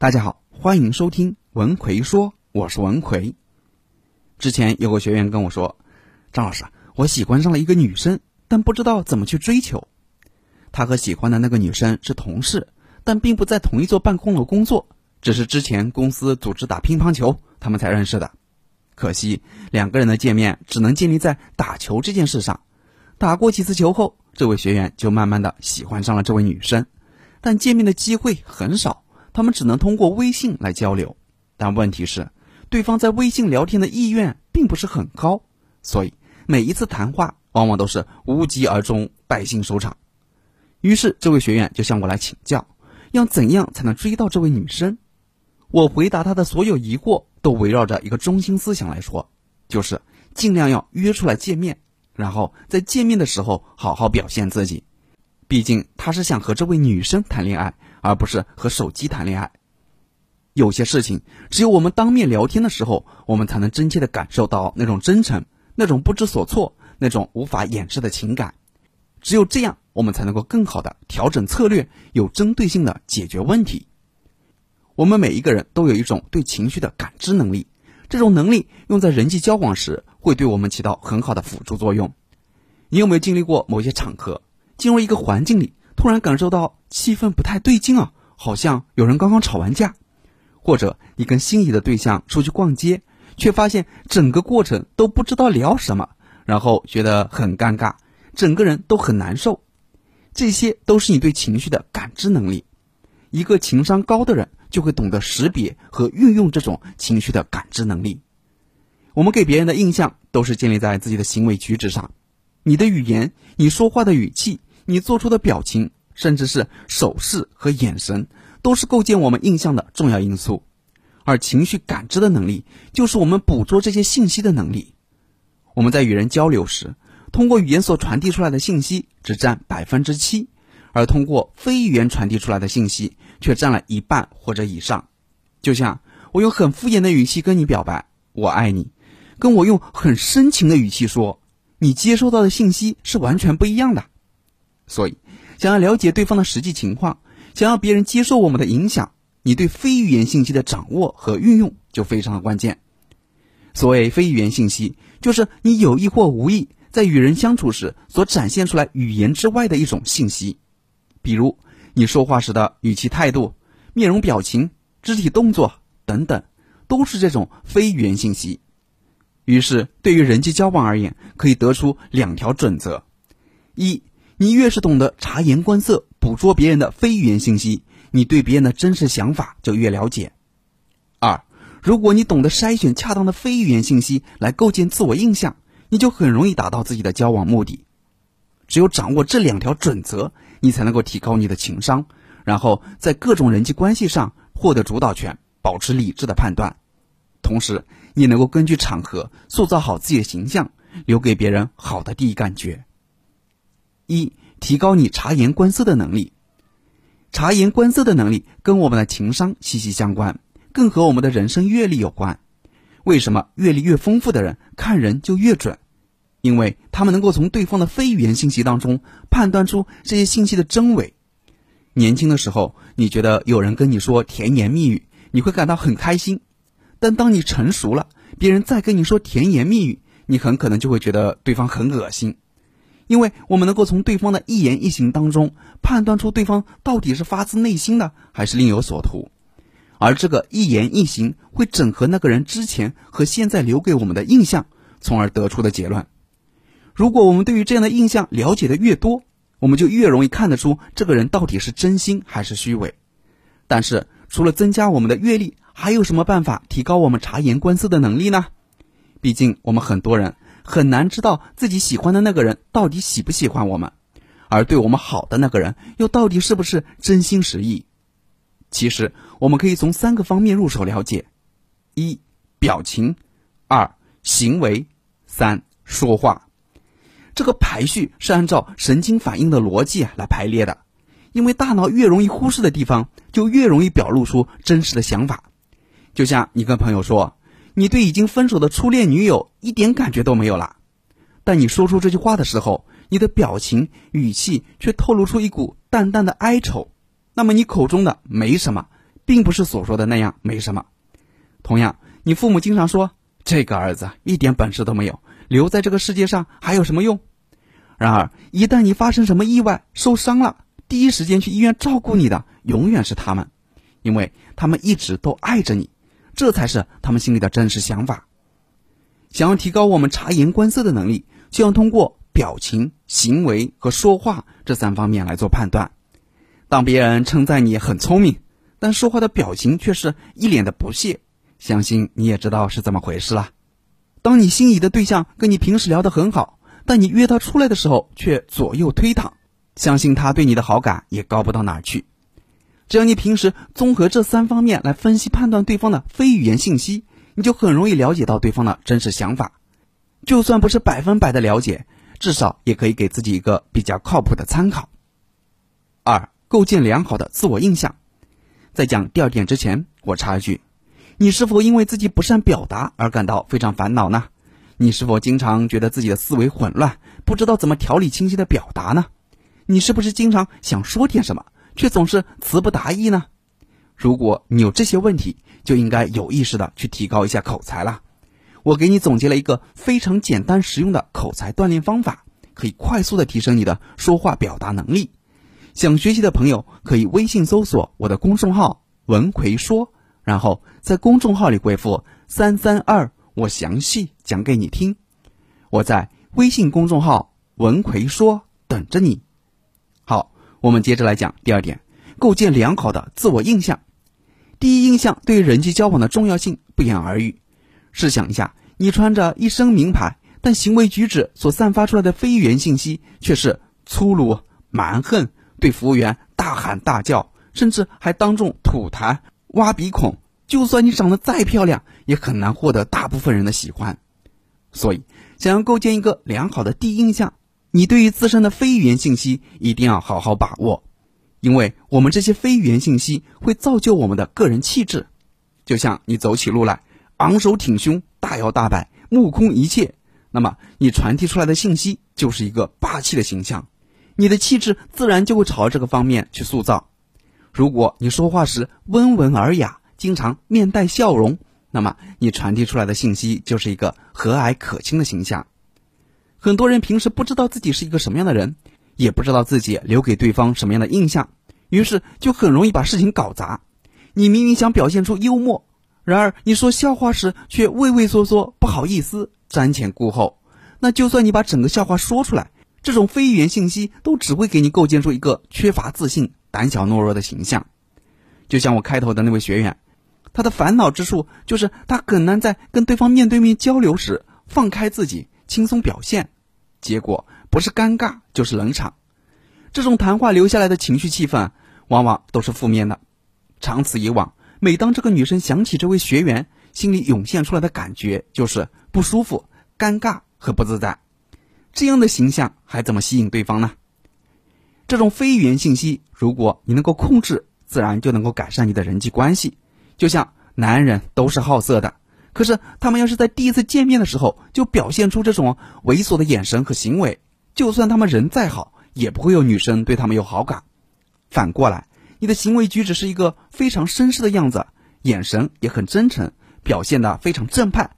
[0.00, 3.34] 大家好，欢迎收听文奎说，我是文奎。
[4.38, 5.76] 之前有个学员跟我说
[6.32, 9.88] ：“张老师，我喜欢上了一个女生，但不知道怎么去追求。
[10.72, 12.68] 他和喜欢的那个女生是同事，
[13.04, 14.88] 但并不在同一座办公楼工作，
[15.20, 18.30] 只是之前公司组织打乒乓球，他们才认识的。
[18.94, 22.62] 可惜两个人的见面只能建立在打球这件事上。
[23.18, 26.86] 打过几次球后，这位学员就慢慢的喜欢上了这位女生，
[27.42, 29.04] 但见面的机会很少。”
[29.40, 31.16] 他们只能通过微信来交流，
[31.56, 32.28] 但问题是，
[32.68, 35.40] 对方在微信聊天的意愿并不是很高，
[35.80, 36.12] 所以
[36.46, 39.96] 每一次谈话往往都是无疾而终、败兴收场。
[40.82, 42.66] 于是，这位学员就向我来请教，
[43.12, 44.98] 要怎样才能追到这位女生？
[45.70, 49.30] 我回答他的所有疑惑都围绕着一个中心思想来说，
[49.68, 50.02] 就是
[50.34, 51.78] 尽量要约出来见面，
[52.12, 54.84] 然后在见面的时候好好表现自己。
[55.48, 57.72] 毕竟他是想和这位女生谈恋爱。
[58.00, 59.52] 而不是和手机谈恋爱。
[60.52, 68.54] 有些事情，只有我们当面聊天的时候，我们才能真切的感受到那种真诚、那种不知所措、那种无法掩饰的情感。
[69.20, 73.86] 只有这样，我们才能够更好的调整策略，有针对性的解决问题。
[74.96, 77.68] 我们每一个人都有一种对情绪的感知能力，
[78.08, 82.12] 这种能力用在人际交往时，会对我们起到很好的辅助作用。
[82.88, 84.42] 你有没有经历过某些场合，
[84.76, 85.74] 进入一个环境里？
[86.00, 89.94] 突然感受到气氛不太对劲啊，好像有人刚刚吵完架，
[90.62, 93.02] 或者你跟心仪的对象出去逛街，
[93.36, 96.08] 却发现整个过程都不知道聊什么，
[96.46, 97.96] 然后觉得很尴尬，
[98.34, 99.62] 整个人都很难受。
[100.32, 102.64] 这些都是你对情绪的感知能力。
[103.28, 108.22] 一个情商高的人就会懂得识别和运用这种情绪的感知能力。
[109.12, 112.12] 我们给别人的印象都是建立在自己的行为举止上，
[112.62, 114.60] 你的语言，你说话的语气。
[114.90, 118.28] 你做出的表情，甚至是手势和眼神，
[118.62, 120.64] 都是构建我们印象的重要因素。
[121.24, 124.94] 而情绪感知的能力，就是我们捕捉这些信息的能力。
[125.74, 126.94] 我们在与人交流时，
[127.30, 130.48] 通过语言所传递出来的信息只占百分之七，
[130.92, 135.08] 而通过非语言传递出来的信息却占了一半或者以上。
[135.62, 136.00] 就像
[136.32, 138.90] 我用很敷衍的语气跟你表白“我爱你”，
[139.38, 141.40] 跟我用很深情的语气说，
[141.78, 144.06] 你接收到的信息是完全不一样的。
[144.90, 145.16] 所以，
[145.56, 147.20] 想要了解对方的实际情况，
[147.54, 149.12] 想要别人接受我们的影响，
[149.44, 152.80] 你对非语言信息的掌握和运用就非常的关键。
[153.72, 160.58] 所谓非语言信息，就是你有意或无意在与人相处时所展现出来语言之外的一种信息，
[161.22, 161.56] 比如
[161.94, 163.54] 你说话时的语气、态度、
[163.94, 164.70] 面容表情、
[165.02, 165.74] 肢体动作
[166.04, 166.42] 等等，
[166.88, 168.58] 都是这种非语言信息。
[169.44, 173.04] 于是，对于人际交往而言，可以得出两条准则：
[173.76, 174.02] 一。
[174.42, 180.32] 你越是懂得察言观色，捕捉别人的非语言信息，你对别人的真实想法就越了解。
[181.18, 181.42] 二，
[181.82, 185.56] 如果你懂得筛选恰当的非语言信息来构建自我印象，
[185.90, 187.84] 你就很容易达到自己的交往目的。
[188.66, 192.06] 只有掌握这两条准则，你才能够提高你的情商，
[192.44, 196.76] 然后在各种人际关系上获得主导权，保持理智的判断。
[197.42, 197.84] 同时，
[198.14, 200.70] 你能够根据场合塑造好自己的形象，
[201.04, 202.86] 留给别人好的第一感觉。
[204.10, 206.32] 一提高你察言观色的能力，
[207.30, 210.40] 察言观色的能力跟我们的情商息息相关，
[210.72, 212.40] 更和我们的人生阅历有关。
[213.04, 215.78] 为什么阅历越丰富的人看人就越准？
[216.40, 219.00] 因为他们能够从对方的非语言信息当中
[219.30, 221.14] 判断出这些信息的真伪。
[221.92, 226.38] 年轻的时候，你觉得有人跟你说甜言蜜语，你会感到很开心；
[226.98, 228.08] 但当你成熟了，
[228.40, 232.36] 别人再跟你说甜言蜜语，你很可能就会觉得对方很恶心。
[233.10, 235.50] 因为我们能够从对方的一言一行当中
[235.82, 239.32] 判断出对方到底是发自内心的还是另有所图，
[239.98, 244.66] 而这个一言一行会整合那个人之前和现在留给我们的印象，
[245.00, 246.06] 从而得出的结论。
[246.94, 249.24] 如果我们对于这样的印象了解的越多，
[249.58, 252.94] 我们就越容易看得出这个人到底是真心还是虚伪。
[253.66, 258.46] 但是，除了增加我们的阅历，还有什么办法提高我们察言观色的能力呢？
[259.20, 260.36] 毕竟，我们很多人。
[260.64, 263.92] 很难知道自己喜欢的那个人到底喜不喜欢我们，
[264.48, 267.86] 而对我们好的那个人又到底是不是真心实意？
[268.70, 271.26] 其实我们可以从三个方面入手了解：
[271.94, 272.20] 一、
[272.58, 273.14] 表情；
[273.68, 274.86] 二、行为；
[275.26, 276.46] 三、说话。
[277.34, 280.78] 这个排序是按照神经反应的逻辑来排列的，
[281.32, 285.44] 因为大脑越容易忽视的地方，就越容易表露出真实的想法。
[286.14, 287.36] 就像你跟朋友说。
[287.74, 290.76] 你对已经分手的初恋女友一点感觉都没有了，
[291.44, 296.92] 但你说出这句话的时候，你的表情语气却透露出一股淡淡的哀愁。
[297.34, 298.88] 那么你口中的没什么，
[299.24, 300.86] 并不是所说的那样没什么。
[301.62, 303.12] 同样，你父母经常说
[303.44, 307.20] 这个儿子一点本事都没有，留在这个世界上还有什么用？
[307.96, 313.50] 然而，一旦你发生什么意外受伤了，第一时间去医院照顾你的永远是他们，
[314.02, 315.90] 因为他们一直都爱着你，
[316.40, 318.26] 这才是他们心里的真实想法。
[319.28, 325.90] 想要提高我们察言观色的能力，就要通过表情、行为和说话这三方面来做判断。
[326.70, 328.38] 当别人称赞你很聪明，
[328.78, 331.20] 但说话的表情却是一脸的不屑，
[331.58, 333.50] 相信你也知道是怎么回事了。
[334.22, 336.58] 当你心仪的对象跟你平时聊得很好。
[336.86, 339.32] 但你约他出来的时候却左右推搪，
[339.76, 342.06] 相信他对你的好感也高不到哪儿去。
[342.90, 347.04] 只要你平时综合这三方面来分析判断对方的非语言信息，
[347.36, 349.52] 你就很容易了解到对方的真实想法。
[350.26, 351.86] 就算不是百分百的了解，
[352.18, 354.88] 至少也可以给自己一个比较靠谱的参考。
[356.02, 357.94] 二、构建良好的自我印象。
[358.72, 360.60] 在讲第二点之前，我插一句：
[361.16, 364.24] 你是否因为自己不善表达而感到非常烦恼呢？
[364.76, 369.06] 你是否经常觉得自己的思维混乱，不知道怎么条理清晰的表达呢？
[369.66, 373.26] 你是不是经常想说点什么，却总是词不达意呢？
[373.96, 378.00] 如果你有这些问题，就应该有意识的去提高一下口才了。
[378.62, 382.24] 我给你总结了一个非常简单实用的口才锻炼方法，
[382.54, 385.10] 可以快速的提升你的说话表达能力。
[385.74, 389.92] 想学习的朋友可以微信搜索我的公众号“文奎说”，
[390.24, 393.12] 然后在公众号里回复“三三二”。
[393.34, 394.96] 我详细讲给你听，
[395.70, 399.22] 我在微信公众号“文奎说”等着你。
[400.60, 401.80] 我们接着来讲第二点，
[402.18, 403.80] 构建良好的自我印象。
[404.58, 407.40] 第一印象对于人际交往的重要性不言而喻。
[407.92, 414.40] 试想一下，你穿着一身名牌，但行为举止所散发出来的非语言信息却是粗鲁、
[414.70, 415.28] 蛮横，
[415.58, 419.18] 对服务员大喊大叫，甚至还当众吐痰、
[419.48, 420.18] 挖鼻孔。
[420.46, 423.98] 就算你长得再漂亮，也很难获得大部分人的喜欢。
[424.72, 425.02] 所以，
[425.38, 427.32] 想要构建一个良好的第一印象，
[427.72, 430.82] 你对于自身的非语言信息一定要好好把握，
[431.40, 435.06] 因为我们这些非语言信息会造就我们的个人气质。
[435.64, 436.82] 就像你走起路来
[437.18, 439.94] 昂首挺胸、大摇大摆、目空一切，
[440.32, 443.68] 那么你传递出来的信息就是一个霸气的形象，
[444.16, 446.88] 你的气质自然就会朝这个方面去塑造。
[447.52, 451.38] 如果你说话时温文尔雅，经常面带笑容，
[451.70, 455.46] 那么你传递出来的信息就是一个和蔼可亲的形象。
[456.42, 458.56] 很多人平时不知道自己是一个什么样的人，
[458.96, 461.28] 也不知道自己留给对方什么样的印象，
[461.68, 463.60] 于是就很容易把事情搞砸。
[464.14, 465.66] 你明明想表现出幽默，
[466.02, 470.38] 然而你说笑话时却畏畏缩缩、不好意思、瞻前顾后。
[470.78, 472.50] 那就算你把整个笑话说出来，
[472.82, 477.66] 这种非语言信息都只会给你构建出一个缺乏自信、胆小懦弱的形象。
[478.48, 479.76] 就像我开头的那位学员。
[480.32, 486.30] 他的烦恼之处就是他很难在跟对方面对面交流时放开自己，轻松表现，
[486.80, 488.94] 结果不是尴尬就是冷场。
[489.72, 491.50] 这种谈话留下来的情绪气氛
[491.88, 493.00] 往往都是负面的。
[493.58, 499.44] 长此以往，每当这个女生想起这位学员，心里涌现出来的感觉就是不舒服、
[499.76, 501.00] 尴尬和不自在。
[501.72, 503.72] 这样的形象还怎么吸引对方呢？
[504.86, 509.58] 这种非语言信息，如果你能够控制，自然就能够改善你的人际关系。
[509.96, 511.94] 就像男人都是好色的，
[512.32, 517.20] 可是他们要是在第一次见面的时候就表现出这种猥琐的眼神和行为，
[517.54, 520.62] 就算他们人再好，也不会有女生对他们有好感。
[521.30, 521.86] 反过来，
[522.18, 524.66] 你的行为举止是一个非常绅士的样子，
[525.02, 526.32] 眼神也很真诚，
[526.62, 527.90] 表现的非常正派，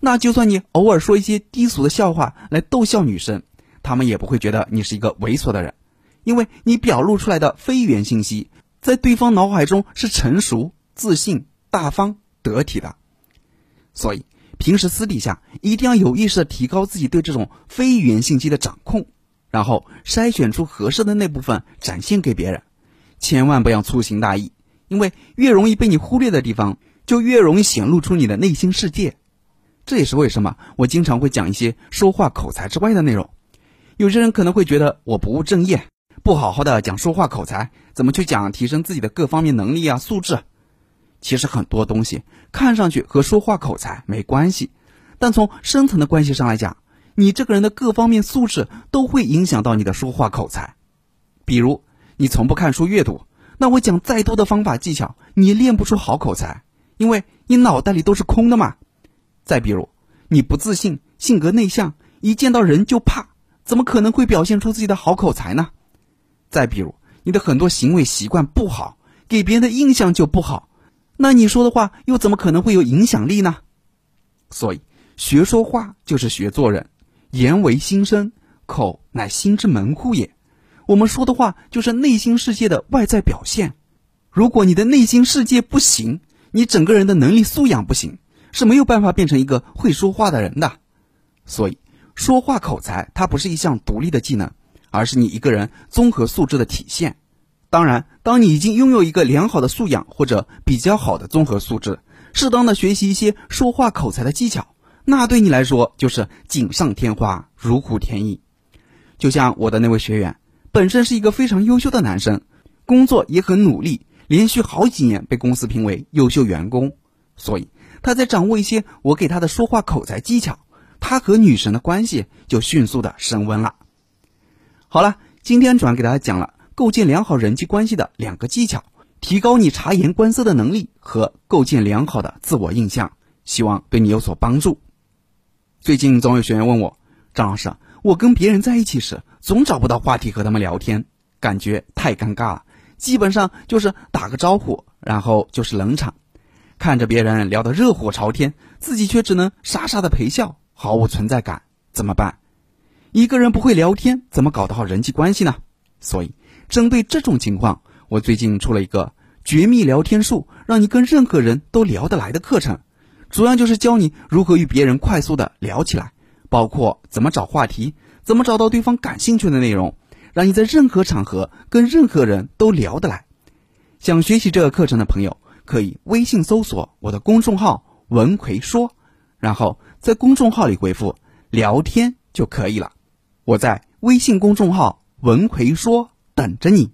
[0.00, 3.42] 那就算你偶尔说一些低俗的笑话来逗笑女生，
[3.82, 5.74] 他们也不会觉得你是一个猥琐的人，
[6.24, 11.46] 因为你表露出来的非语言信息，在对方脑海中是成熟、自信。
[11.72, 12.96] 大方得体的，
[13.94, 14.24] 所以
[14.58, 19.06] 平时私底下一定要有意识的提高自己对这种非语言信息的掌控，
[19.50, 22.62] 然后筛选出合适的那部分展现给别人，
[23.18, 24.52] 千万不要粗心大意，
[24.88, 29.16] 因为越容易被你忽略的地方，就越容易显露出你的内心世界。
[29.86, 33.28] 这也是为什么我经常会讲一些说话口才之外的内容。
[33.96, 35.86] 有些人可能会觉得我不务正业，
[36.22, 40.38] 不好好的讲说话口才，怎么去讲提升自己的各方面能力啊素质？
[41.20, 42.22] 其实很多东西
[42.52, 44.70] 看上去和说话口才没关系，
[45.18, 46.78] 但从深层的关系上来讲，
[47.14, 50.76] 你这个人的各方面素质都会影响到你的说话口才。
[51.44, 51.84] 比如，
[52.16, 53.26] 你从不看书阅读，
[53.58, 56.62] 那我讲再多的方法技巧，你练不出好口才，
[56.96, 58.76] 因为你脑袋里都是空的嘛。
[59.44, 59.90] 再比如，
[60.28, 63.28] 你不自信，性格内向，一见到人就怕，
[63.64, 65.68] 怎么可能会表现出自己的好口才呢？
[66.48, 68.96] 再比如，你的很多行为习惯不好，
[69.28, 70.69] 给别人的印象就不好。
[71.22, 73.58] 那你说的话又怎么可能会有影响力呢？
[74.48, 74.80] 所以，
[75.18, 76.88] 学说话就是学做人，
[77.30, 78.32] 言为心声，
[78.64, 80.34] 口乃心之门户也。
[80.86, 83.74] 我们说的话就是内心世界的外在表现。
[84.30, 86.20] 如果你的内心世界不行，
[86.52, 88.18] 你整个人的能力素养不行，
[88.50, 90.78] 是没有办法变成一个会说话的人的。
[91.44, 91.76] 所以，
[92.14, 94.50] 说话口才它不是一项独立的技能，
[94.90, 97.18] 而是你一个人综合素质的体现。
[97.70, 102.00] 当然，当你已经拥有一个良好的素养或者比较好的综合素质，
[102.32, 104.74] 适当的学习一些说话口才的技巧，
[105.04, 108.40] 那对你来说就是锦上添花，如虎添翼。
[109.18, 110.36] 就像我的那位学员，
[110.72, 112.40] 本身是一个非常优秀的男生，
[112.86, 116.96] 工作也很努力，连续好几年被公司评为优秀员工。
[117.36, 117.68] 所以
[118.02, 120.58] 他在掌握一些我给他的说话口才技巧，
[120.98, 123.76] 他和女神的关系就迅速的升温了。
[124.88, 126.54] 好了，今天主要给大家讲了。
[126.80, 128.84] 构建良好人际关系的两个技巧，
[129.20, 133.12] 提高你察言观色的能力和构建良好的自我印象，
[133.44, 134.80] 希望对你有所帮助。
[135.78, 136.96] 最近总有学员问我，
[137.34, 141.04] 张老师，我跟别人在一起时总找不到话题和他们聊天，
[141.38, 142.62] 感觉太尴尬了，
[142.96, 146.14] 基本上就是打个招呼，然后就是冷场，
[146.78, 151.60] 看着别人聊得热火朝天，自己却只能傻傻的陪笑，毫无存在感，
[151.92, 152.38] 怎么办？
[153.12, 155.56] 一个人不会聊天，怎么搞得好人际关系呢？
[156.00, 156.32] 所以。
[156.70, 159.12] 针对这种情况，我最近出了一个
[159.44, 162.78] 绝密聊天术，让你跟任何人都聊得来的课程。
[163.28, 166.12] 主要就是教你如何与别人快速的聊起来，
[166.48, 169.96] 包括怎么找话题，怎么找到对方感兴趣的内容，
[170.32, 173.24] 让你在任何场合跟任何人都聊得来。
[173.98, 178.94] 想学习这个课程的朋友，可以微信搜索我的公众号“文奎说”，
[179.38, 181.16] 然后在公众号里回复
[181.50, 182.92] “聊天”就可以了。
[183.44, 186.10] 我在微信公众号“文奎说”。
[186.40, 186.90] 等着你。